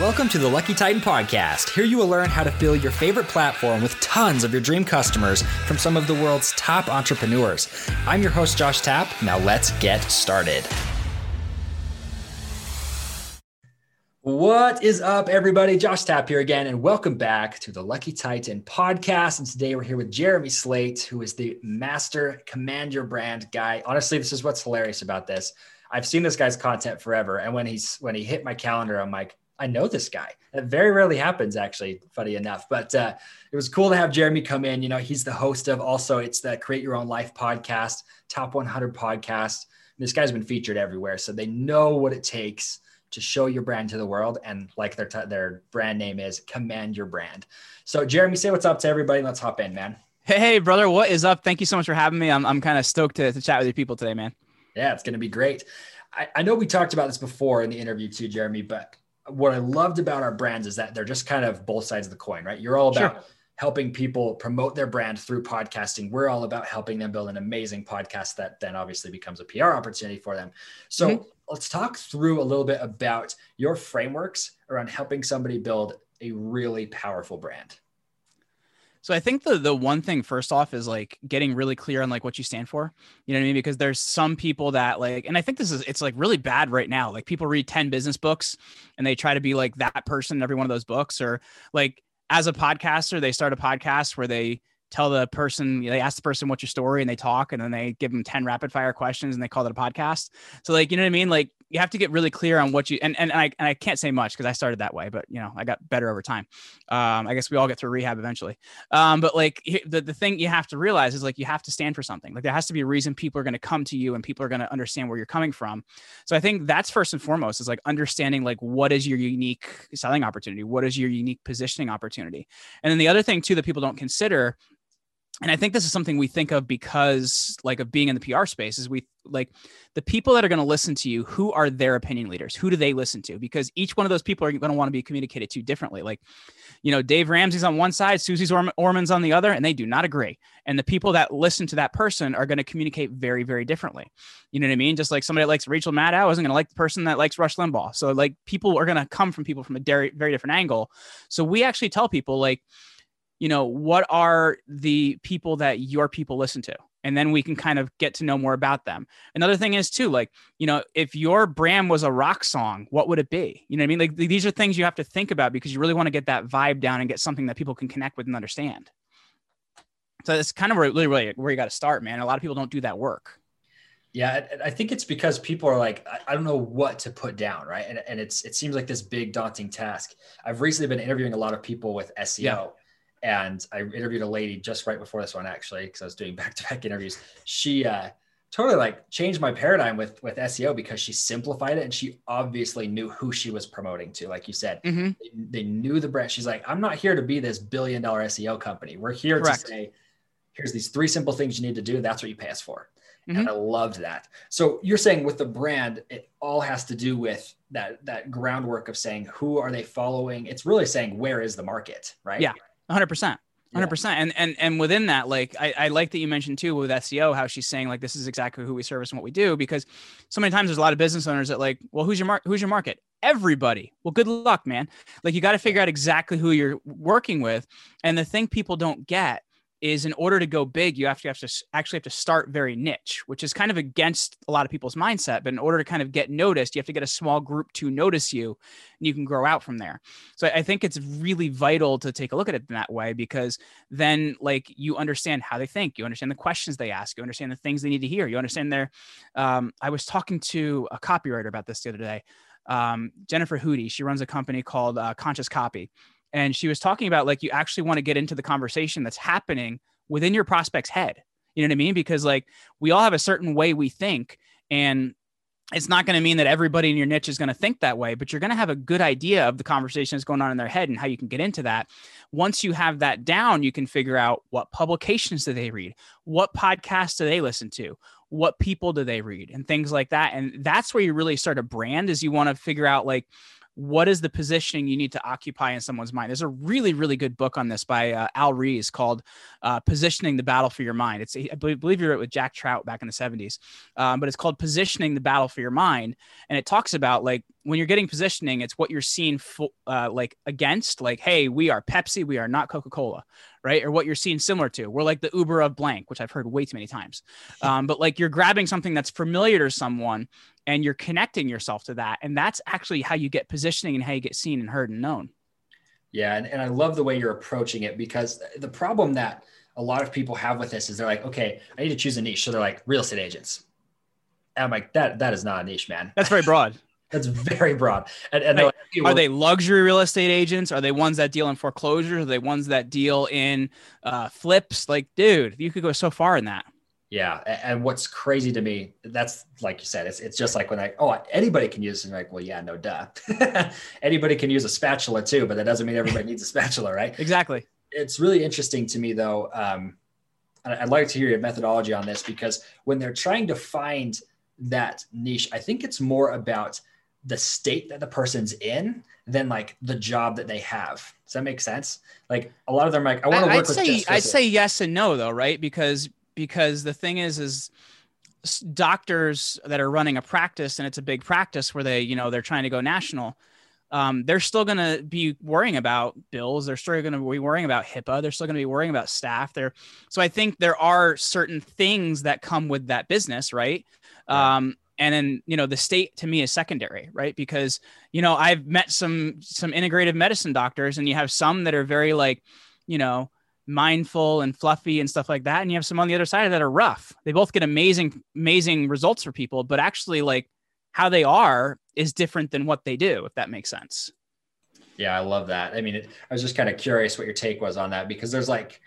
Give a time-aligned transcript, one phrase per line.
[0.00, 1.70] Welcome to the Lucky Titan Podcast.
[1.70, 4.84] Here you will learn how to fill your favorite platform with tons of your dream
[4.84, 7.68] customers from some of the world's top entrepreneurs.
[8.06, 9.08] I'm your host, Josh Tapp.
[9.22, 10.66] Now let's get started.
[14.22, 15.76] What is up, everybody?
[15.76, 19.38] Josh Tapp here again, and welcome back to the Lucky Titan podcast.
[19.38, 23.82] And today we're here with Jeremy Slate, who is the master command your brand guy.
[23.84, 25.52] Honestly, this is what's hilarious about this.
[25.90, 29.10] I've seen this guy's content forever, and when he's when he hit my calendar, I'm
[29.10, 30.30] like, I know this guy.
[30.52, 32.66] That very rarely happens, actually, funny enough.
[32.68, 33.14] But uh,
[33.52, 34.82] it was cool to have Jeremy come in.
[34.82, 38.54] You know, he's the host of also it's the Create Your Own Life podcast, Top
[38.54, 39.66] 100 podcast.
[39.98, 42.80] This guy's been featured everywhere, so they know what it takes
[43.12, 44.38] to show your brand to the world.
[44.44, 47.46] And like their t- their brand name is, command your brand.
[47.84, 49.22] So Jeremy, say what's up to everybody.
[49.22, 49.96] Let's hop in, man.
[50.22, 51.44] Hey, hey, brother, what is up?
[51.44, 52.30] Thank you so much for having me.
[52.30, 54.34] I'm I'm kind of stoked to, to chat with you people today, man.
[54.74, 55.62] Yeah, it's going to be great.
[56.12, 58.96] I, I know we talked about this before in the interview too, Jeremy, but
[59.28, 62.10] what I loved about our brands is that they're just kind of both sides of
[62.10, 62.60] the coin, right?
[62.60, 63.24] You're all about sure.
[63.56, 66.10] helping people promote their brand through podcasting.
[66.10, 69.70] We're all about helping them build an amazing podcast that then obviously becomes a PR
[69.70, 70.50] opportunity for them.
[70.88, 71.22] So mm-hmm.
[71.48, 76.86] let's talk through a little bit about your frameworks around helping somebody build a really
[76.86, 77.78] powerful brand.
[79.04, 82.08] So I think the the one thing first off is like getting really clear on
[82.08, 82.90] like what you stand for.
[83.26, 83.54] You know what I mean?
[83.54, 86.70] Because there's some people that like, and I think this is it's like really bad
[86.70, 87.12] right now.
[87.12, 88.56] Like people read 10 business books
[88.96, 91.42] and they try to be like that person in every one of those books, or
[91.74, 96.16] like as a podcaster, they start a podcast where they tell the person they ask
[96.16, 98.70] the person what's your story and they talk and then they give them 10 rapid
[98.70, 100.30] fire questions and they call it a podcast
[100.62, 102.70] so like you know what i mean like you have to get really clear on
[102.70, 104.94] what you and and, and I and I can't say much because I started that
[104.94, 106.46] way, but you know I got better over time.
[106.88, 108.56] Um, I guess we all get through rehab eventually.
[108.92, 111.72] Um, but like the the thing you have to realize is like you have to
[111.72, 112.32] stand for something.
[112.32, 114.22] Like there has to be a reason people are going to come to you and
[114.22, 115.82] people are going to understand where you're coming from.
[116.26, 119.68] So I think that's first and foremost is like understanding like what is your unique
[119.96, 122.46] selling opportunity, what is your unique positioning opportunity,
[122.84, 124.56] and then the other thing too that people don't consider
[125.42, 128.20] and I think this is something we think of because like of being in the
[128.20, 129.50] PR space is we like
[129.94, 132.54] the people that are going to listen to you who are their opinion leaders?
[132.54, 133.38] Who do they listen to?
[133.38, 136.02] Because each one of those people are going to want to be communicated to differently.
[136.02, 136.20] Like
[136.82, 139.86] you know Dave Ramsey's on one side Suze Orman's on the other and they do
[139.86, 140.38] not agree.
[140.66, 144.06] And the people that listen to that person are going to communicate very very differently.
[144.52, 144.94] You know what I mean?
[144.94, 147.38] Just like somebody that likes Rachel Maddow isn't going to like the person that likes
[147.38, 147.96] Rush Limbaugh.
[147.96, 150.92] So like people are going to come from people from a very very different angle.
[151.28, 152.62] So we actually tell people like
[153.44, 156.74] you know, what are the people that your people listen to?
[157.02, 159.06] And then we can kind of get to know more about them.
[159.34, 163.06] Another thing is too, like, you know, if your brand was a rock song, what
[163.06, 163.66] would it be?
[163.68, 163.98] You know what I mean?
[163.98, 166.24] Like these are things you have to think about because you really want to get
[166.24, 168.90] that vibe down and get something that people can connect with and understand.
[170.24, 172.20] So that's kind of really, really where you got to start, man.
[172.20, 173.40] A lot of people don't do that work.
[174.14, 177.66] Yeah, I think it's because people are like, I don't know what to put down,
[177.66, 177.84] right?
[177.86, 180.14] And, and it's it seems like this big daunting task.
[180.42, 182.66] I've recently been interviewing a lot of people with SEO, yeah
[183.24, 186.36] and I interviewed a lady just right before this one actually because I was doing
[186.36, 187.18] back to back interviews.
[187.44, 188.10] She uh,
[188.52, 192.86] totally like changed my paradigm with with SEO because she simplified it and she obviously
[192.86, 194.28] knew who she was promoting to.
[194.28, 195.08] Like you said, mm-hmm.
[195.20, 196.30] they, they, knew the brand.
[196.30, 198.98] She's like, I'm not here to be this billion dollar SEO company.
[198.98, 199.62] We're here Correct.
[199.62, 199.92] to say,
[200.52, 202.00] here's these three simple things you need to do.
[202.02, 202.90] That's what you pay us for.
[203.26, 203.40] Mm-hmm.
[203.40, 204.28] And I loved that.
[204.50, 208.90] So you're saying with the brand, it all has to do with that that groundwork
[208.90, 210.44] of saying who are they following.
[210.44, 212.42] It's really saying where is the market, right?
[212.42, 212.52] Yeah
[212.90, 213.40] hundred percent.
[213.74, 216.76] Hundred percent, and and and within that, like I, I like that you mentioned too
[216.76, 219.32] with SEO how she's saying like this is exactly who we service and what we
[219.32, 219.84] do because
[220.28, 222.60] so many times there's a lot of business owners that like, well, who's your who's
[222.60, 223.00] your market?
[223.20, 223.92] Everybody.
[224.04, 224.88] Well, good luck, man.
[225.24, 227.66] Like you got to figure out exactly who you're working with,
[228.04, 229.42] and the thing people don't get
[229.84, 232.48] is in order to go big, you have to have to actually have to start
[232.48, 235.44] very niche, which is kind of against a lot of people's mindset.
[235.44, 237.70] But in order to kind of get noticed, you have to get a small group
[237.74, 238.56] to notice you,
[238.98, 240.00] and you can grow out from there.
[240.36, 243.12] So I think it's really vital to take a look at it in that way
[243.12, 243.58] because
[243.90, 247.52] then, like, you understand how they think, you understand the questions they ask, you understand
[247.52, 248.90] the things they need to hear, you understand their.
[249.34, 252.22] Um, I was talking to a copywriter about this the other day.
[252.66, 255.90] Um, Jennifer Hootie, she runs a company called uh, Conscious Copy
[256.34, 259.16] and she was talking about like you actually want to get into the conversation that's
[259.16, 261.22] happening within your prospect's head
[261.54, 262.44] you know what i mean because like
[262.80, 264.38] we all have a certain way we think
[264.70, 265.14] and
[265.72, 267.96] it's not going to mean that everybody in your niche is going to think that
[267.96, 270.50] way, but you're going to have a good idea of the conversation that's going on
[270.50, 271.88] in their head and how you can get into that.
[272.32, 275.94] Once you have that down, you can figure out what publications do they read,
[276.24, 277.96] what podcasts do they listen to,
[278.28, 280.32] what people do they read, and things like that.
[280.34, 282.10] And that's where you really start a brand.
[282.10, 283.26] Is you want to figure out like
[283.74, 286.30] what is the positioning you need to occupy in someone's mind?
[286.30, 289.22] There's a really, really good book on this by uh, Al Ries called
[289.62, 292.54] uh, "Positioning the Battle for Your Mind." It's I believe you wrote it with Jack
[292.54, 293.58] Trout back in the '70s,
[293.96, 296.16] um, but it's called "Positioning the Battle for Your Mind,"
[296.48, 300.10] and it talks about like when you're getting positioning, it's what you're seeing fo- uh,
[300.12, 303.24] like against, like, hey, we are Pepsi, we are not Coca Cola,
[303.64, 303.82] right?
[303.82, 304.86] Or what you're seeing similar to.
[304.86, 307.22] We're like the Uber of blank, which I've heard way too many times.
[307.62, 310.28] Um, but like you're grabbing something that's familiar to someone
[310.66, 312.18] and you're connecting yourself to that.
[312.20, 315.00] And that's actually how you get positioning and how you get seen and heard and
[315.00, 315.30] known.
[316.12, 316.36] Yeah.
[316.36, 319.44] And, and I love the way you're approaching it because the problem that
[319.76, 322.18] a lot of people have with this is they're like, okay, I need to choose
[322.18, 322.44] a niche.
[322.44, 323.64] So they're like real estate agents.
[324.56, 326.12] And I'm like, that that is not a niche, man.
[326.16, 326.76] That's very broad.
[327.10, 328.08] That's very broad.
[328.32, 328.74] And, and like,
[329.04, 330.72] are they luxury real estate agents?
[330.72, 332.22] Are they ones that deal in foreclosures?
[332.22, 333.70] Are they ones that deal in
[334.02, 334.88] uh, flips?
[334.88, 336.64] Like, dude, you could go so far in that.
[337.10, 340.80] Yeah, and what's crazy to me, that's like you said, it's it's just like when
[340.80, 342.10] I oh anybody can use it.
[342.10, 343.06] Like, well, yeah, no duh.
[344.02, 347.16] anybody can use a spatula too, but that doesn't mean everybody needs a spatula, right?
[347.20, 347.66] Exactly.
[347.92, 349.48] It's really interesting to me though.
[349.52, 349.96] Um,
[350.64, 354.18] I'd like to hear your methodology on this because when they're trying to find
[354.58, 356.80] that niche, I think it's more about
[357.24, 361.14] the state that the person's in than like the job that they have.
[361.24, 362.00] Does that make sense?
[362.28, 363.76] Like a lot of them, like I want to work I'd with.
[363.76, 365.60] Say, I'd say yes and no though, right?
[365.60, 367.70] Because because the thing is, is
[368.74, 372.30] doctors that are running a practice and it's a big practice where they, you know,
[372.30, 373.36] they're trying to go national.
[373.90, 376.66] Um, they're still going to be worrying about bills.
[376.66, 378.22] They're still going to be worrying about HIPAA.
[378.22, 379.52] They're still going to be worrying about staff.
[379.52, 379.72] There,
[380.10, 383.84] so I think there are certain things that come with that business, right?
[384.28, 384.56] right.
[384.56, 387.34] Um, and then you know the state to me is secondary right?
[387.36, 387.80] Because
[388.12, 391.84] you know i've met some some integrative medicine doctors and you have some that are
[391.84, 392.42] very like
[392.86, 393.30] you know
[393.66, 395.62] mindful and fluffy and stuff like that.
[395.62, 397.14] And you have some on the other side that are rough.
[397.24, 400.48] They both get amazing amazing results for people but actually like
[400.92, 404.12] how they are is different than what they do if that makes sense.
[404.96, 405.74] Yeah i love that.
[405.74, 408.08] I mean it, i was just kind of curious what your take was on that
[408.08, 408.80] because there's like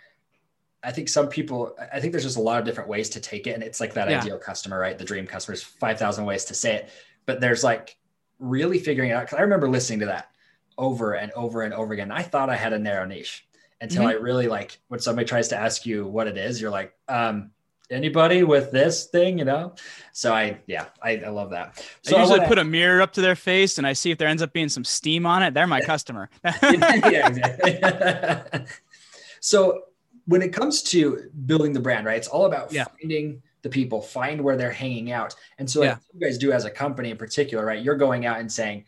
[0.83, 3.47] I think some people, I think there's just a lot of different ways to take
[3.47, 3.51] it.
[3.51, 4.21] And it's like that yeah.
[4.21, 4.97] ideal customer, right?
[4.97, 6.89] The dream customer is 5,000 ways to say it.
[7.25, 7.97] But there's like
[8.39, 9.27] really figuring it out.
[9.27, 10.29] Cause I remember listening to that
[10.77, 12.11] over and over and over again.
[12.11, 13.47] I thought I had a narrow niche
[13.81, 14.09] until mm-hmm.
[14.09, 17.51] I really like when somebody tries to ask you what it is, you're like, um,
[17.89, 19.73] anybody with this thing, you know?
[20.11, 21.83] So I, yeah, I, I love that.
[22.03, 24.17] So I usually I put a mirror up to their face and I see if
[24.17, 25.53] there ends up being some steam on it.
[25.53, 26.29] They're my customer.
[26.43, 28.65] yeah, exactly.
[29.39, 29.83] so
[30.27, 32.17] when it comes to building the brand, right?
[32.17, 32.85] It's all about yeah.
[32.99, 35.35] finding the people, find where they're hanging out.
[35.57, 35.97] And so, yeah.
[36.13, 37.81] you guys do as a company in particular, right?
[37.81, 38.85] You're going out and saying,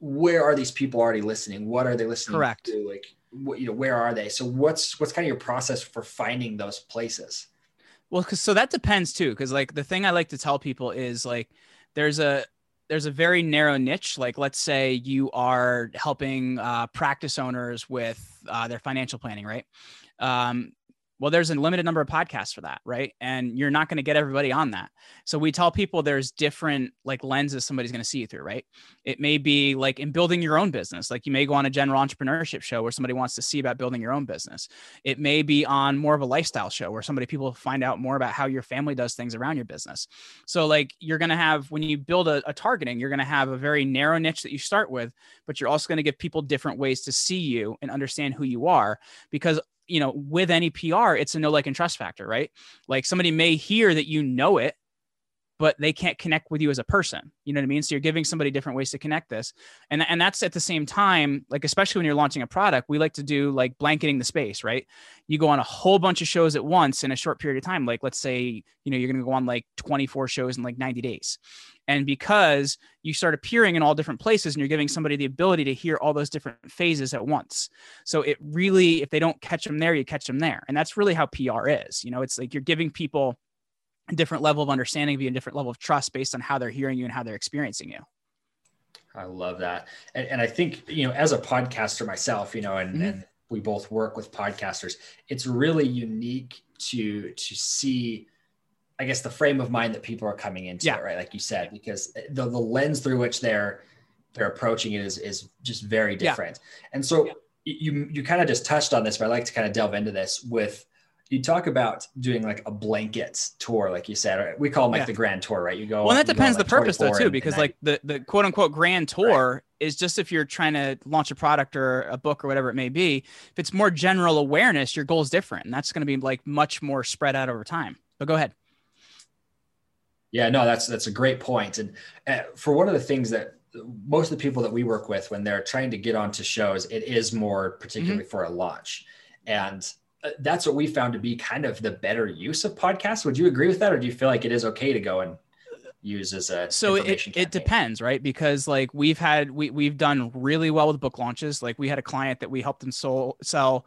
[0.00, 1.68] where are these people already listening?
[1.68, 2.64] What are they listening Correct.
[2.66, 2.88] to?
[2.88, 4.28] Like, what, you know, where are they?
[4.28, 7.46] So, what's what's kind of your process for finding those places?
[8.10, 9.34] Well, cause so that depends too.
[9.34, 11.48] Cause like the thing I like to tell people is like,
[11.94, 12.44] there's a
[12.88, 14.18] there's a very narrow niche.
[14.18, 19.64] Like, let's say you are helping uh, practice owners with uh, their financial planning, right?
[20.18, 20.72] Um,
[21.22, 23.12] well there's a limited number of podcasts for that right?
[23.20, 24.90] And you're not going to get everybody on that.
[25.24, 28.66] So we tell people there's different like lenses somebody's going to see you through right?
[29.04, 31.12] It may be like in building your own business.
[31.12, 33.78] Like you may go on a general entrepreneurship show where somebody wants to see about
[33.78, 34.68] building your own business.
[35.04, 38.16] It may be on more of a lifestyle show where somebody people find out more
[38.16, 40.08] about how your family does things around your business.
[40.48, 43.24] So like you're going to have when you build a, a targeting you're going to
[43.24, 45.12] have a very narrow niche that you start with
[45.46, 48.44] but you're also going to give people different ways to see you and understand who
[48.44, 48.98] you are
[49.30, 52.50] because you know, with any PR, it's a no like and trust factor, right?
[52.88, 54.74] Like somebody may hear that you know it,
[55.62, 57.30] but they can't connect with you as a person.
[57.44, 57.84] You know what I mean?
[57.84, 59.52] So you're giving somebody different ways to connect this.
[59.92, 62.98] And, and that's at the same time, like, especially when you're launching a product, we
[62.98, 64.88] like to do like blanketing the space, right?
[65.28, 67.64] You go on a whole bunch of shows at once in a short period of
[67.64, 67.86] time.
[67.86, 70.78] Like, let's say, you know, you're going to go on like 24 shows in like
[70.78, 71.38] 90 days.
[71.86, 75.62] And because you start appearing in all different places and you're giving somebody the ability
[75.66, 77.70] to hear all those different phases at once.
[78.04, 80.64] So it really, if they don't catch them there, you catch them there.
[80.66, 82.02] And that's really how PR is.
[82.02, 83.38] You know, it's like you're giving people
[84.16, 86.70] different level of understanding of you, and different level of trust based on how they're
[86.70, 88.00] hearing you and how they're experiencing you.
[89.14, 89.88] I love that.
[90.14, 93.02] And, and I think, you know, as a podcaster myself, you know, and, mm-hmm.
[93.02, 94.94] and we both work with podcasters,
[95.28, 98.26] it's really unique to, to see,
[98.98, 100.96] I guess the frame of mind that people are coming into yeah.
[100.96, 101.16] it, right?
[101.16, 103.82] Like you said, because the, the lens through which they're,
[104.32, 106.58] they're approaching it is, is just very different.
[106.62, 106.88] Yeah.
[106.94, 107.32] And so yeah.
[107.64, 109.94] you, you kind of just touched on this, but I like to kind of delve
[109.94, 110.86] into this with,
[111.32, 114.54] you talk about doing like a blanket tour, like you said.
[114.58, 115.06] We call them like yeah.
[115.06, 115.78] the grand tour, right?
[115.78, 116.04] You go.
[116.04, 119.08] Well, that depends like the purpose though too, because like the the quote unquote grand
[119.08, 119.62] tour right.
[119.80, 122.74] is just if you're trying to launch a product or a book or whatever it
[122.74, 123.16] may be.
[123.16, 126.46] If it's more general awareness, your goal is different, and that's going to be like
[126.46, 127.96] much more spread out over time.
[128.18, 128.52] But go ahead.
[130.32, 131.78] Yeah, no, that's that's a great point.
[131.78, 131.94] And
[132.26, 133.54] uh, for one of the things that
[134.06, 136.84] most of the people that we work with when they're trying to get onto shows,
[136.86, 138.30] it is more particularly mm-hmm.
[138.30, 139.06] for a launch.
[139.46, 139.90] And
[140.38, 143.24] that's what we found to be kind of the better use of podcasts.
[143.24, 145.20] Would you agree with that, or do you feel like it is okay to go
[145.20, 145.36] and?
[146.04, 150.32] use as a so it, it depends right because like we've had we, we've done
[150.34, 153.36] really well with book launches like we had a client that we helped them sell
[153.40, 153.86] sell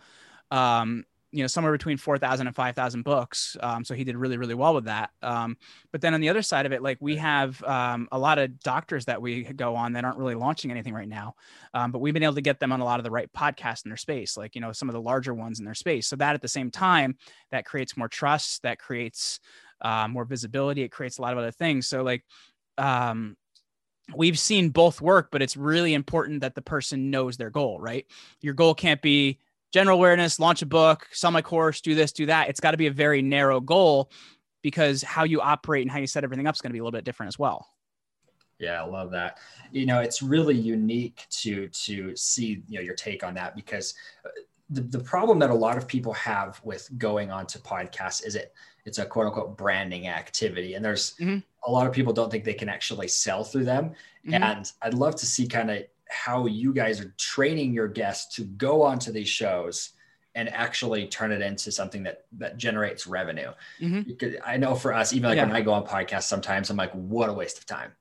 [0.50, 1.04] um
[1.36, 3.58] you know somewhere between 4000 and 5000 books.
[3.60, 5.10] Um, so he did really really well with that.
[5.22, 5.58] Um,
[5.92, 8.58] but then on the other side of it like we have um, a lot of
[8.62, 11.36] doctors that we go on that aren't really launching anything right now.
[11.74, 13.84] Um, but we've been able to get them on a lot of the right podcasts
[13.84, 16.08] in their space like you know some of the larger ones in their space.
[16.08, 17.18] So that at the same time
[17.52, 19.42] that creates more trust that creates
[19.82, 21.88] uh, more visibility it creates a lot of other things.
[21.88, 22.24] So like
[22.78, 23.36] um,
[24.16, 28.06] we've seen both work but it's really important that the person knows their goal right?
[28.40, 29.40] Your goal can't be
[29.76, 32.48] general awareness, launch a book, sell my course, do this, do that.
[32.48, 34.10] It's got to be a very narrow goal
[34.62, 36.82] because how you operate and how you set everything up is going to be a
[36.82, 37.68] little bit different as well.
[38.58, 39.38] Yeah, I love that.
[39.74, 43.94] You know, it's really unique to to see you know your take on that because
[44.26, 44.30] uh,
[44.70, 48.36] the, the problem that a lot of people have with going on to podcasts is
[48.36, 48.54] it
[48.86, 51.40] it's a quote unquote branding activity and there's mm-hmm.
[51.68, 53.90] a lot of people don't think they can actually sell through them
[54.26, 54.42] mm-hmm.
[54.42, 58.44] and i'd love to see kind of how you guys are training your guests to
[58.44, 59.92] go onto these shows
[60.36, 63.52] and actually turn it into something that that generates revenue.
[63.82, 64.36] Mm-hmm.
[64.46, 65.46] I know for us, even like yeah.
[65.46, 67.94] when I go on podcasts, sometimes I'm like, what a waste of time.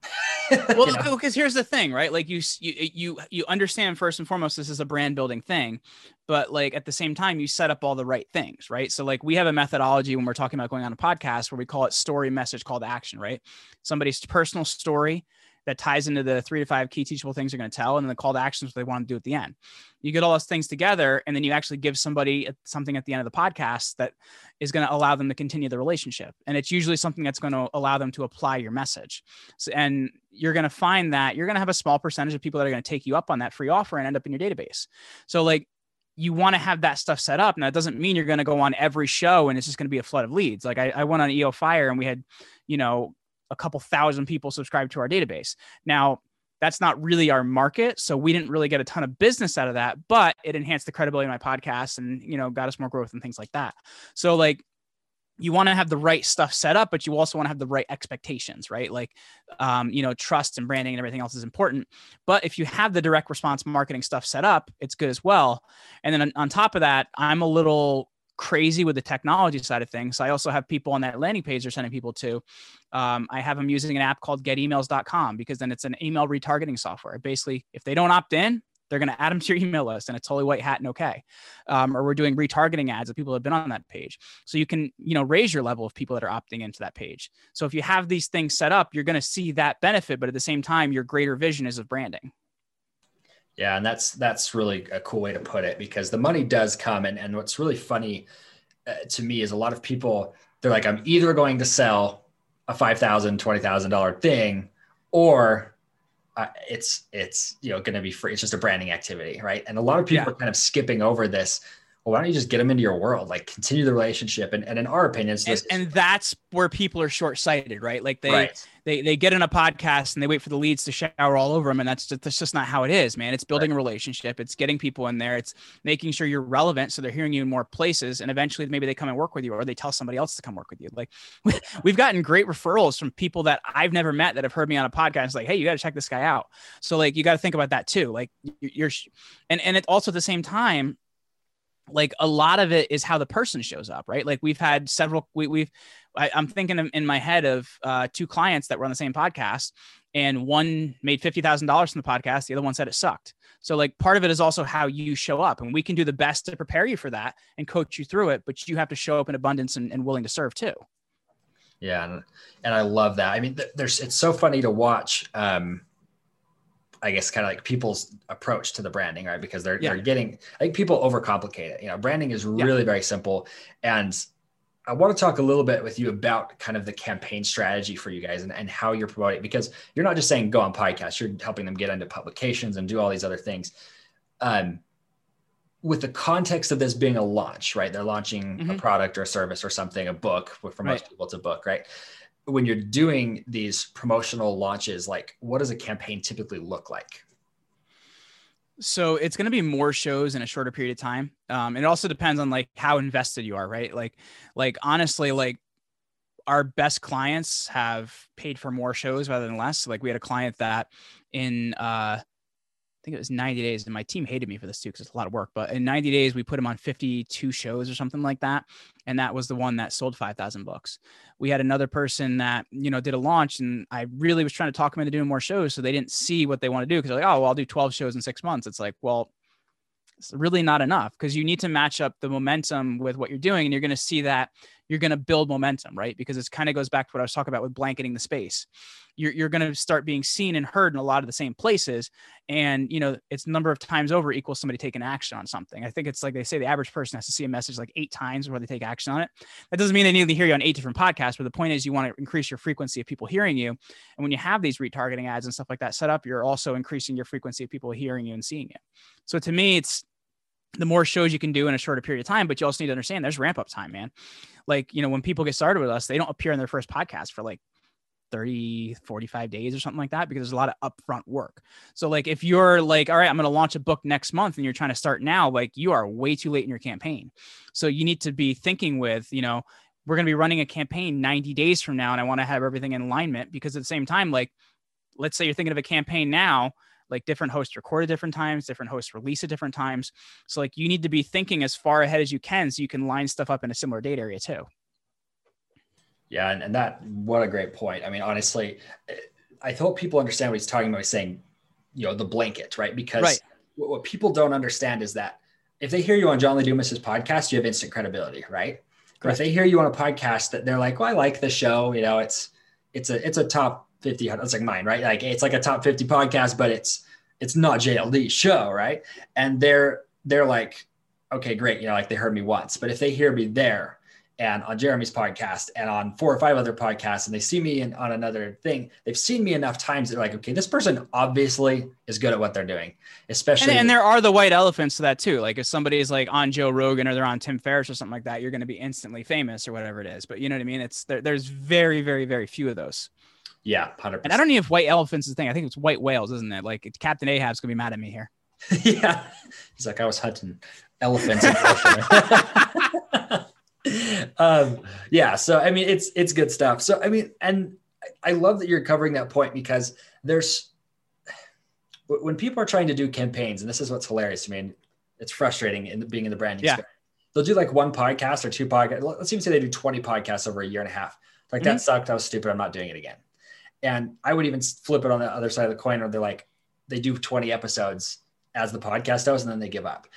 [0.77, 2.13] well, because here's the thing, right?
[2.13, 5.81] Like you, you, you, you understand first and foremost, this is a brand building thing,
[6.27, 8.91] but like at the same time, you set up all the right things, right?
[8.91, 11.59] So like we have a methodology when we're talking about going on a podcast where
[11.59, 13.41] we call it story, message, call to action, right?
[13.83, 15.25] Somebody's personal story
[15.67, 18.05] that ties into the three to five key teachable things you're going to tell and
[18.05, 19.55] then the call to actions they want to do at the end
[20.03, 23.13] you get all those things together and then you actually give somebody something at the
[23.13, 24.13] end of the podcast that
[24.61, 27.53] is going to allow them to continue the relationship and it's usually something that's going
[27.53, 29.25] to allow them to apply your message
[29.57, 32.41] so, and you're going to find that you're going to have a small percentage of
[32.41, 34.27] people that are going to take you up on that free offer and end up
[34.27, 34.87] in your database
[35.27, 35.69] so like
[36.17, 37.59] you want to have that stuff set up.
[37.59, 39.87] Now, it doesn't mean you're going to go on every show and it's just going
[39.87, 40.65] to be a flood of leads.
[40.65, 42.23] Like I, I went on EO Fire and we had,
[42.67, 43.15] you know,
[43.51, 45.57] a couple thousand people subscribed to our database.
[45.85, 46.21] Now,
[46.61, 49.69] that's not really our market, so we didn't really get a ton of business out
[49.69, 52.79] of that, but it enhanced the credibility of my podcast and, you know, got us
[52.79, 53.75] more growth and things like that.
[54.15, 54.63] So like
[55.37, 57.59] you want to have the right stuff set up, but you also want to have
[57.59, 58.91] the right expectations, right?
[58.91, 59.11] Like,
[59.59, 61.89] um, you know, trust and branding and everything else is important.
[62.27, 65.63] But if you have the direct response marketing stuff set up, it's good as well.
[66.05, 69.83] And then on, on top of that, I'm a little crazy with the technology side
[69.83, 70.21] of things.
[70.21, 72.43] I also have people on that landing page they're sending people to.
[72.93, 76.79] Um, I have them using an app called getemails.com because then it's an email retargeting
[76.79, 77.19] software.
[77.19, 80.09] Basically, if they don't opt in, they're going to add them to your email list
[80.09, 81.25] and it's totally white hat and okay.
[81.69, 84.19] Um, or we're doing retargeting ads of people that have been on that page.
[84.45, 86.95] So you can, you know, raise your level of people that are opting into that
[86.95, 87.31] page.
[87.55, 90.29] So if you have these things set up, you're going to see that benefit, but
[90.29, 92.33] at the same time, your greater vision is of branding.
[93.57, 96.75] Yeah, and that's that's really a cool way to put it because the money does
[96.75, 98.27] come, and and what's really funny
[98.87, 102.25] uh, to me is a lot of people they're like, I'm either going to sell
[102.69, 104.71] a five thousand, twenty thousand dollar thing,
[105.13, 105.77] or
[106.37, 108.33] uh, it's it's you know going to be free.
[108.33, 109.63] It's just a branding activity, right?
[109.67, 110.31] And a lot of people yeah.
[110.31, 111.61] are kind of skipping over this
[112.05, 113.31] well, why don't you just get them into your world?
[113.31, 114.53] Like continue the relationship.
[114.53, 118.05] And, and in our opinion, and, and, that's where people are short sighted, right?
[118.05, 118.69] Like they, right.
[118.85, 121.53] they, they get in a podcast and they wait for the leads to shower all
[121.53, 121.81] over them.
[121.81, 123.33] And that's just, that's just not how it is, man.
[123.33, 123.77] It's building right.
[123.77, 124.39] a relationship.
[124.39, 125.39] It's getting people in there.
[125.39, 126.93] It's making sure you're relevant.
[126.93, 128.21] So they're hearing you in more places.
[128.21, 130.43] And eventually maybe they come and work with you or they tell somebody else to
[130.43, 130.91] come work with you.
[130.93, 131.09] Like
[131.85, 134.85] we've gotten great referrals from people that I've never met that have heard me on
[134.85, 135.25] a podcast.
[135.25, 136.49] It's Like, Hey, you got to check this guy out.
[136.83, 138.13] So like, you got to think about that too.
[138.13, 138.31] Like
[138.61, 138.91] you're,
[139.49, 140.99] and, and it also at the same time,
[141.91, 144.25] like a lot of it is how the person shows up, right?
[144.25, 145.71] Like we've had several, we, we've,
[146.17, 149.13] I, am thinking in my head of uh, two clients that were on the same
[149.13, 149.73] podcast,
[150.15, 152.47] and one made fifty thousand dollars from the podcast.
[152.47, 153.35] The other one said it sucked.
[153.61, 156.05] So like part of it is also how you show up, and we can do
[156.05, 158.43] the best to prepare you for that and coach you through it.
[158.47, 160.75] But you have to show up in abundance and, and willing to serve too.
[161.81, 162.23] Yeah, and,
[162.63, 163.33] and I love that.
[163.33, 165.29] I mean, there's it's so funny to watch.
[165.35, 165.83] Um,
[167.05, 169.41] I guess kind of like people's approach to the branding, right?
[169.41, 169.91] Because they're yeah.
[169.91, 171.83] they're getting I think people overcomplicate it.
[171.83, 172.85] You know, branding is really yeah.
[172.85, 173.47] very simple.
[173.83, 174.17] And
[174.87, 177.95] I want to talk a little bit with you about kind of the campaign strategy
[177.95, 180.73] for you guys and, and how you're promoting because you're not just saying go on
[180.73, 183.73] podcasts, you're helping them get into publications and do all these other things.
[184.41, 184.81] Um,
[185.83, 187.93] with the context of this being a launch, right?
[187.93, 188.71] They're launching mm-hmm.
[188.71, 190.49] a product or a service or something, a book.
[190.49, 191.11] For most right.
[191.11, 191.87] people, it's a book, right?
[192.47, 197.25] When you're doing these promotional launches, like what does a campaign typically look like?
[198.81, 201.31] So it's going to be more shows in a shorter period of time.
[201.49, 203.95] Um, and it also depends on like how invested you are, right?
[203.95, 204.15] Like,
[204.57, 205.59] like honestly, like
[206.47, 209.87] our best clients have paid for more shows rather than less.
[209.87, 210.89] Like we had a client that
[211.33, 212.21] in uh,
[213.05, 215.15] think it was 90 days, and my team hated me for this too because it's
[215.15, 215.51] a lot of work.
[215.55, 218.65] But in 90 days, we put him on 52 shows or something like that,
[219.07, 220.99] and that was the one that sold 5,000 books.
[221.39, 224.73] We had another person that you know did a launch, and I really was trying
[224.73, 226.95] to talk them into doing more shows, so they didn't see what they want to
[226.95, 228.67] do because they're like, oh, well, I'll do 12 shows in six months.
[228.67, 229.31] It's like, well,
[230.19, 233.39] it's really not enough because you need to match up the momentum with what you're
[233.39, 234.51] doing, and you're going to see that
[234.89, 236.17] you're going to build momentum, right?
[236.17, 238.21] Because it kind of goes back to what I was talking about with blanketing the
[238.21, 238.67] space.
[239.17, 241.55] You're, you're going to start being seen and heard in a lot of the same
[241.55, 242.11] places.
[242.49, 245.85] And, you know, it's number of times over equals somebody taking action on something.
[245.85, 247.93] I think it's like they say the average person has to see a message like
[247.95, 249.31] eight times before they take action on it.
[249.71, 251.73] That doesn't mean they need to hear you on eight different podcasts, but the point
[251.73, 253.69] is you want to increase your frequency of people hearing you.
[253.69, 253.79] And
[254.19, 257.15] when you have these retargeting ads and stuff like that set up, you're also increasing
[257.15, 258.77] your frequency of people hearing you and seeing you.
[259.27, 260.05] So to me, it's
[260.79, 262.83] the more shows you can do in a shorter period of time, but you also
[262.83, 264.11] need to understand there's ramp up time, man.
[264.67, 266.89] Like, you know, when people get started with us, they don't appear in their first
[266.89, 267.61] podcast for like
[268.33, 271.63] 30, 45 days or something like that because there's a lot of upfront work.
[271.95, 274.57] So, like, if you're like, all right, I'm going to launch a book next month
[274.57, 277.31] and you're trying to start now, like, you are way too late in your campaign.
[277.73, 279.63] So, you need to be thinking with, you know,
[280.07, 282.45] we're going to be running a campaign 90 days from now and I want to
[282.45, 284.51] have everything in alignment because at the same time, like,
[285.17, 286.73] let's say you're thinking of a campaign now
[287.11, 290.13] like different hosts record at different times, different hosts release at different times.
[290.47, 292.89] So like you need to be thinking as far ahead as you can so you
[292.89, 294.65] can line stuff up in a similar date area too.
[296.29, 298.05] Yeah, and, and that what a great point.
[298.05, 298.79] I mean, honestly,
[299.63, 300.99] I hope people understand what he's talking about.
[300.99, 301.43] He's saying,
[301.95, 302.95] you know, the blanket, right?
[302.97, 303.41] Because right.
[303.77, 305.41] What, what people don't understand is that
[305.81, 308.81] if they hear you on John Lee Dumas's podcast, you have instant credibility, right?
[309.21, 311.49] But if they hear you on a podcast that they're like, "Well, I like the
[311.49, 312.51] show," you know, it's
[312.93, 315.03] it's a it's a top 50 it's like mine right?
[315.03, 317.05] Like it's like a top 50 podcast but it's
[317.41, 319.03] it's not jld show right?
[319.35, 320.87] And they're they're like
[321.33, 323.99] okay great you know like they heard me once but if they hear me there
[324.39, 327.81] and on jeremy's podcast and on four or five other podcasts and they see me
[327.81, 331.07] in, on another thing they've seen me enough times that they're like okay this person
[331.13, 332.93] obviously is good at what they're doing
[333.29, 335.41] especially and, and there are the white elephants to that too.
[335.41, 338.25] Like if somebody's like on joe rogan or they're on tim ferriss or something like
[338.25, 340.61] that you're going to be instantly famous or whatever it is but you know what
[340.61, 340.81] i mean?
[340.81, 343.11] It's there, there's very very very few of those
[343.65, 344.21] yeah, 100%.
[344.25, 345.49] And I don't even know if white elephants is the thing.
[345.49, 346.65] I think it's white whales, isn't it?
[346.65, 348.31] Like Captain Ahab's gonna be mad at me here.
[348.83, 349.25] yeah,
[349.75, 350.61] he's like, I was hunting
[351.01, 351.45] elephants.
[354.39, 356.83] um, yeah, so I mean, it's it's good stuff.
[356.83, 357.77] So I mean, and
[358.23, 360.71] I love that you're covering that point because there's
[362.07, 364.75] when people are trying to do campaigns, and this is what's hilarious I mean,
[365.19, 366.75] it's frustrating in the, being in the branding yeah.
[366.75, 366.87] space.
[367.35, 369.03] They'll do like one podcast or two podcasts.
[369.03, 371.19] Let's even say they do 20 podcasts over a year and a half.
[371.51, 371.73] Like mm-hmm.
[371.73, 372.11] that sucked.
[372.11, 372.51] I was stupid.
[372.51, 373.17] I'm not doing it again.
[373.85, 376.21] And I would even flip it on the other side of the coin or they're
[376.21, 376.47] like,
[376.89, 378.19] they do 20 episodes
[378.55, 380.09] as the podcast host and then they give up.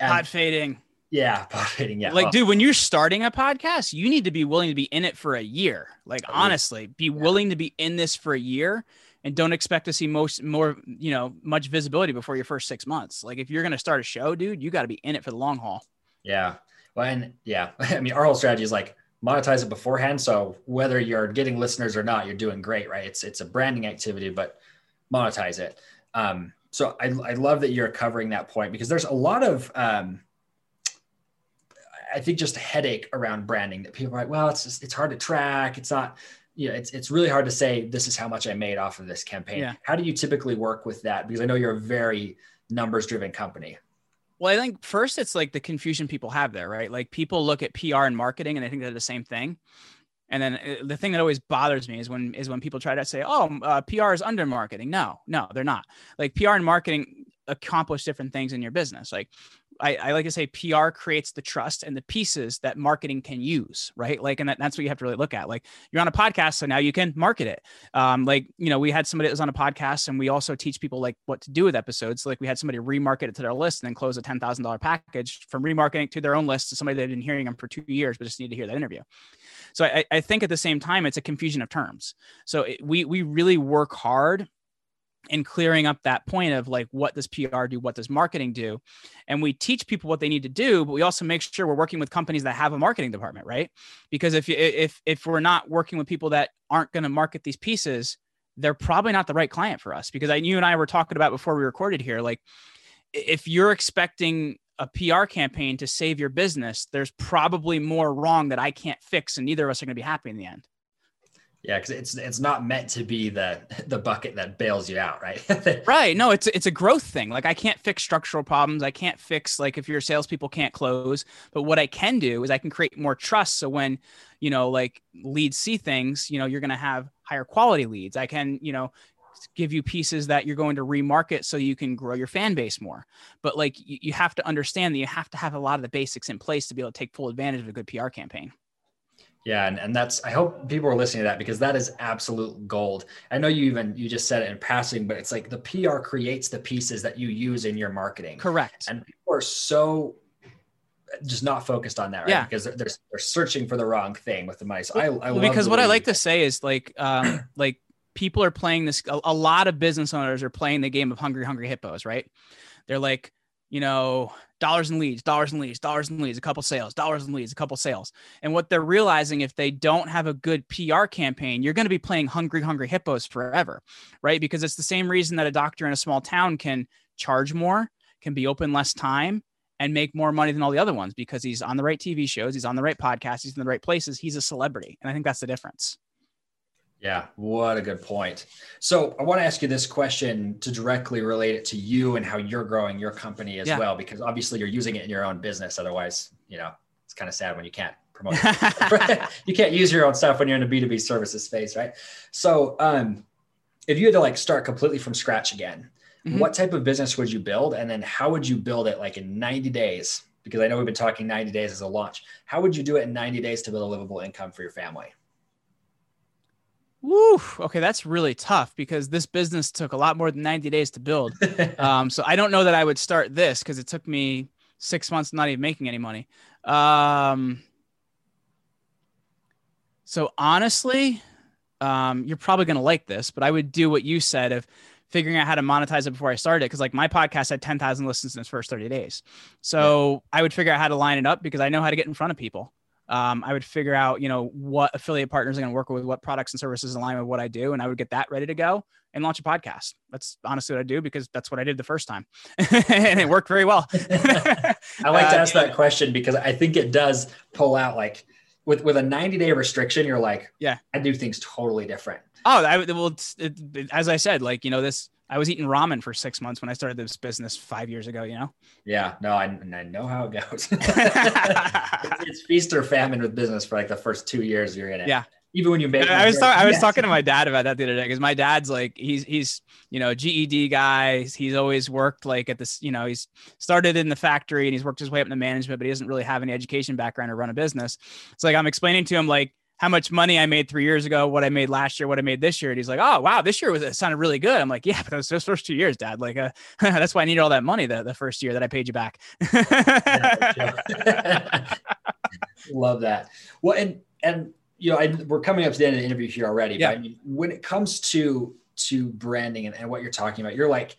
[0.00, 0.80] And Pod fading.
[1.10, 2.00] Yeah, pod fading.
[2.00, 2.12] Yeah.
[2.12, 2.30] Like, oh.
[2.30, 5.16] dude, when you're starting a podcast, you need to be willing to be in it
[5.16, 5.88] for a year.
[6.04, 7.10] Like, oh, honestly, be yeah.
[7.10, 8.84] willing to be in this for a year
[9.24, 12.86] and don't expect to see most more, you know, much visibility before your first six
[12.86, 13.24] months.
[13.24, 15.24] Like, if you're going to start a show, dude, you got to be in it
[15.24, 15.84] for the long haul.
[16.22, 16.54] Yeah.
[16.94, 20.20] Well, and yeah, I mean, our whole strategy is like, monetize it beforehand.
[20.20, 23.06] So whether you're getting listeners or not, you're doing great, right?
[23.06, 24.60] It's it's a branding activity, but
[25.12, 25.78] monetize it.
[26.14, 29.72] Um, so I, I love that you're covering that point because there's a lot of
[29.74, 30.20] um,
[32.14, 34.94] I think just a headache around branding that people are like, well, it's just, it's
[34.94, 35.76] hard to track.
[35.76, 36.16] It's not,
[36.54, 39.00] you know, it's it's really hard to say this is how much I made off
[39.00, 39.58] of this campaign.
[39.58, 39.74] Yeah.
[39.82, 41.26] How do you typically work with that?
[41.26, 42.36] Because I know you're a very
[42.70, 43.78] numbers driven company.
[44.38, 46.90] Well, I think first it's like the confusion people have there, right?
[46.90, 49.56] Like people look at PR and marketing and they think they're the same thing.
[50.28, 52.94] And then uh, the thing that always bothers me is when is when people try
[52.94, 55.84] to say, "Oh, uh, PR is under marketing." No, no, they're not.
[56.18, 59.12] Like PR and marketing accomplish different things in your business.
[59.12, 59.28] Like
[59.80, 63.40] I, I, like to say PR creates the trust and the pieces that marketing can
[63.40, 64.22] use, right?
[64.22, 65.48] Like, and that, that's what you have to really look at.
[65.48, 67.62] Like, you're on a podcast, so now you can market it.
[67.94, 70.54] Um, like, you know, we had somebody that was on a podcast, and we also
[70.54, 72.22] teach people like what to do with episodes.
[72.22, 74.40] So, like, we had somebody remarket it to their list and then close a ten
[74.40, 77.44] thousand dollar package from remarketing to their own list to somebody that had been hearing
[77.44, 79.00] them for two years, but just need to hear that interview.
[79.72, 82.14] So, I, I think at the same time, it's a confusion of terms.
[82.44, 84.48] So, it, we we really work hard
[85.30, 88.80] and clearing up that point of like what does PR do, what does marketing do,
[89.28, 91.74] and we teach people what they need to do, but we also make sure we're
[91.74, 93.70] working with companies that have a marketing department, right?
[94.10, 97.44] Because if you, if if we're not working with people that aren't going to market
[97.44, 98.18] these pieces,
[98.56, 100.10] they're probably not the right client for us.
[100.10, 102.40] Because I, you and I were talking about before we recorded here, like
[103.12, 108.58] if you're expecting a PR campaign to save your business, there's probably more wrong that
[108.58, 110.66] I can't fix, and neither of us are going to be happy in the end.
[111.66, 115.20] Yeah, because it's it's not meant to be the the bucket that bails you out,
[115.20, 115.44] right?
[115.86, 116.16] right.
[116.16, 117.28] No, it's it's a growth thing.
[117.28, 118.82] Like I can't fix structural problems.
[118.82, 121.24] I can't fix like if your salespeople can't close.
[121.52, 123.58] But what I can do is I can create more trust.
[123.58, 123.98] So when
[124.38, 128.16] you know like leads see things, you know you're going to have higher quality leads.
[128.16, 128.92] I can you know
[129.54, 132.80] give you pieces that you're going to remarket so you can grow your fan base
[132.80, 133.04] more.
[133.42, 135.82] But like you, you have to understand that you have to have a lot of
[135.82, 138.08] the basics in place to be able to take full advantage of a good PR
[138.08, 138.52] campaign.
[139.46, 142.66] Yeah, and, and that's I hope people are listening to that because that is absolute
[142.66, 143.04] gold.
[143.30, 145.98] I know you even you just said it in passing, but it's like the PR
[145.98, 148.38] creates the pieces that you use in your marketing.
[148.38, 148.86] Correct.
[148.90, 150.16] And people are so
[151.24, 152.28] just not focused on that, right?
[152.28, 152.42] Yeah.
[152.42, 154.88] Because they're, they're they're searching for the wrong thing with the mice.
[154.88, 157.80] So I, I Well, because what I like to say is like um like
[158.14, 161.20] people are playing this a, a lot of business owners are playing the game of
[161.20, 162.28] hungry hungry hippos, right?
[162.88, 163.32] They're like,
[163.70, 167.24] you know, dollars and leads, dollars and leads, dollars and leads, a couple sales, dollars
[167.24, 168.12] and leads, a couple sales.
[168.42, 171.90] And what they're realizing if they don't have a good PR campaign, you're going to
[171.90, 173.82] be playing hungry hungry hippos forever,
[174.22, 174.40] right?
[174.40, 177.90] Because it's the same reason that a doctor in a small town can charge more,
[178.22, 179.42] can be open less time
[179.78, 182.28] and make more money than all the other ones because he's on the right TV
[182.28, 184.98] shows, he's on the right podcasts, he's in the right places, he's a celebrity.
[185.00, 185.98] And I think that's the difference.
[187.00, 188.46] Yeah, what a good point.
[188.80, 192.24] So I want to ask you this question to directly relate it to you and
[192.24, 193.78] how you're growing your company as Yeah.
[193.78, 195.78] well, because obviously you're using it in your own business.
[195.78, 196.70] Otherwise, you know,
[197.04, 198.34] it's kind of sad when you can't promote
[199.46, 201.92] you can't use your own stuff when you're in a B2B services space, right?
[202.30, 203.24] So um,
[203.86, 205.90] if you had to like start completely from scratch again,
[206.26, 206.40] Mhm.
[206.40, 207.74] what type of business would you build?
[207.74, 210.22] And then how would you build it like in 90 days?
[210.42, 212.24] Because I know we've been talking 90 days as a launch.
[212.46, 214.72] How would you do it in 90 days to build a livable income for your
[214.72, 215.06] family?
[217.02, 217.40] Woo.
[217.60, 221.00] Okay, that's really tough because this business took a lot more than 90 days to
[221.00, 221.32] build.
[221.78, 225.10] Um, so I don't know that I would start this because it took me six
[225.10, 226.26] months not even making any money.
[226.64, 227.62] Um,
[230.04, 231.22] so honestly,
[231.80, 234.66] um, you're probably gonna like this, but I would do what you said of
[235.08, 236.64] figuring out how to monetize it before I started.
[236.64, 239.22] Because like my podcast had 10,000 listens in its first 30 days,
[239.60, 241.96] so I would figure out how to line it up because I know how to
[241.96, 242.72] get in front of people.
[243.08, 246.04] Um, I would figure out, you know, what affiliate partners I'm going to work with,
[246.04, 248.46] what products and services align with what I do, and I would get that ready
[248.46, 249.94] to go and launch a podcast.
[250.10, 252.26] That's honestly what I do because that's what I did the first time,
[252.58, 253.86] and it worked very well.
[253.92, 254.74] I
[255.10, 258.26] like to Uh, ask that question because I think it does pull out like
[258.64, 260.78] with with a 90 day restriction, you're like, Yeah.
[260.92, 262.20] I do things totally different.
[262.44, 266.02] Oh, I well, it- as I said, like you know, this I was eating ramen
[266.02, 268.22] for six months when I started this business five years ago.
[268.22, 270.68] You know, Yeah, no, I, I know how it goes.
[270.70, 275.00] it's, it's feast or famine with business for like the first two years you're in
[275.00, 275.08] it.
[275.08, 275.24] Yeah.
[275.54, 276.36] Even when you make, I was.
[276.42, 278.92] I was talking to my dad about that the other day because my dad's like
[278.94, 281.22] he's he's you know GED guy.
[281.22, 282.82] He's always worked like at this.
[282.82, 285.78] You know, he's started in the factory and he's worked his way up into management,
[285.78, 287.96] but he doesn't really have any education background or run a business.
[288.32, 291.28] It's like I'm explaining to him like how much money I made three years ago,
[291.28, 293.42] what I made last year, what I made this year, and he's like, "Oh wow,
[293.42, 295.74] this year was it sounded really good." I'm like, "Yeah, but those, those first two
[295.74, 296.20] years, Dad.
[296.20, 298.68] Like, uh, that's why I needed all that money the, the first year that I
[298.68, 299.18] paid you back."
[302.72, 303.28] Love that.
[303.62, 306.28] Well, and and you know, I, we're coming up to the end of the interview
[306.28, 306.76] here already.
[306.76, 306.90] Yeah.
[306.90, 310.56] But I mean, when it comes to to branding and, and what you're talking about,
[310.56, 310.96] you're like,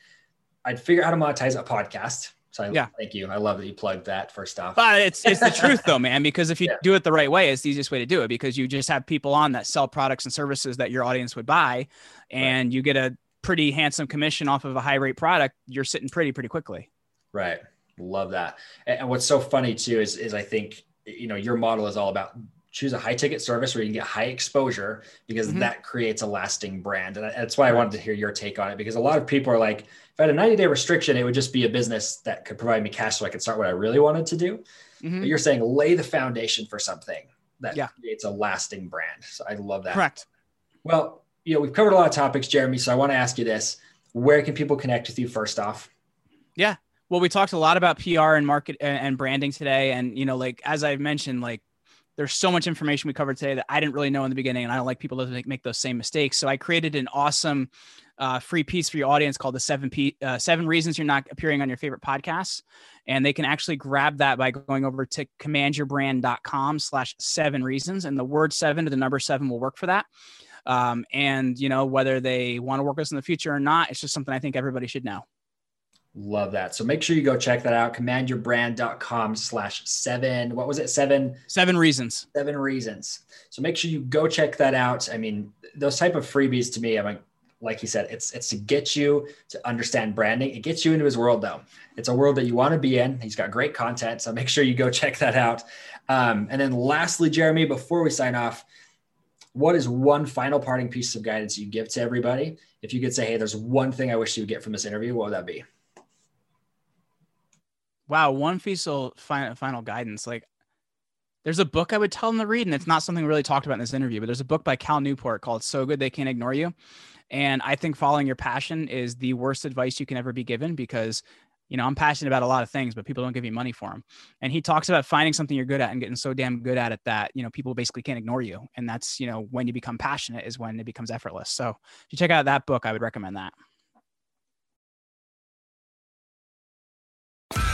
[0.65, 2.33] I'd figure out how to monetize a podcast.
[2.57, 2.87] So Yeah.
[2.97, 3.27] thank you.
[3.27, 4.75] I love that you plugged that first off.
[4.75, 6.23] But it's it's the truth though, man.
[6.23, 6.77] Because if you Yeah.
[6.81, 8.27] do it the right way, it's the easiest way to do it.
[8.27, 11.45] Because you just have people on that sell products and services that your audience would
[11.45, 11.87] buy,
[12.31, 15.55] and you get a pretty handsome commission off of a high rate product.
[15.67, 16.89] You're sitting pretty pretty quickly.
[17.33, 17.59] Right.
[17.99, 18.57] Love that.
[18.87, 21.95] And, and what's so funny too is is I think you know your model is
[21.95, 22.31] all about
[22.71, 25.59] choose a high ticket service where you can get high exposure because Mhm.
[25.59, 27.17] that creates a lasting brand.
[27.17, 29.25] And that's why I wanted to hear your take on it because a lot of
[29.25, 31.69] people are like, if I had a 90 day restriction, it would just be a
[31.69, 34.37] business that could provide me cash so I could start what I really wanted to
[34.37, 34.63] do.
[35.01, 35.19] Mhm.
[35.21, 37.27] But you're saying lay the foundation for something
[37.61, 37.87] that Yeah.
[37.87, 39.23] creates a lasting brand.
[39.23, 39.93] So I love that.
[39.93, 40.25] Correct.
[40.83, 42.77] Well, you know, we've covered a lot of topics, Jeremy.
[42.77, 43.77] So I want to ask you this.
[44.13, 45.89] Where can people connect with you first off?
[46.55, 46.75] Yeah.
[47.09, 50.35] Well, we talked a lot about PR and market and branding today, and you know,
[50.35, 51.61] like as I've mentioned, like
[52.17, 54.63] there's so much information we covered today that I didn't really know in the beginning,
[54.63, 56.37] and I don't like people to make, make those same mistakes.
[56.37, 57.69] So I created an awesome
[58.17, 61.27] uh, free piece for your audience called the seven P uh, seven reasons you're not
[61.31, 62.63] appearing on your favorite podcasts,
[63.07, 68.17] and they can actually grab that by going over to commandyourbrand.com slash seven reasons, and
[68.17, 70.05] the word seven to the number seven will work for that.
[70.65, 73.59] Um, and you know whether they want to work with us in the future or
[73.59, 75.21] not, it's just something I think everybody should know.
[76.19, 76.73] Love that.
[76.73, 77.93] So make sure you go check that out.
[77.93, 80.55] Commandyourbrand.com slash seven.
[80.55, 80.89] What was it?
[80.89, 82.25] Seven, Seven reasons.
[82.35, 83.19] seven reasons.
[83.51, 85.09] So make sure you go check that out.
[85.13, 87.21] I mean, those type of freebies to me, I'm like,
[87.61, 90.51] like you said, it's it's to get you to understand branding.
[90.55, 91.61] It gets you into his world though.
[91.97, 93.21] It's a world that you want to be in.
[93.21, 94.21] He's got great content.
[94.21, 95.63] So make sure you go check that out.
[96.09, 98.65] Um, and then lastly, Jeremy, before we sign off,
[99.53, 102.57] what is one final parting piece of guidance you give to everybody?
[102.81, 104.85] If you could say, hey, there's one thing I wish you would get from this
[104.85, 105.63] interview, what would that be?
[108.07, 109.13] Wow, one final,
[109.55, 110.25] final guidance.
[110.27, 110.45] Like,
[111.43, 113.65] there's a book I would tell them to read, and it's not something really talked
[113.65, 116.09] about in this interview, but there's a book by Cal Newport called So Good They
[116.09, 116.73] Can't Ignore You.
[117.29, 120.75] And I think following your passion is the worst advice you can ever be given
[120.75, 121.23] because
[121.69, 123.71] you know, I'm passionate about a lot of things, but people don't give me money
[123.71, 124.03] for them.
[124.41, 126.91] And he talks about finding something you're good at and getting so damn good at
[126.91, 128.65] it that, you know, people basically can't ignore you.
[128.75, 131.49] And that's, you know, when you become passionate is when it becomes effortless.
[131.49, 133.53] So if you check out that book, I would recommend that.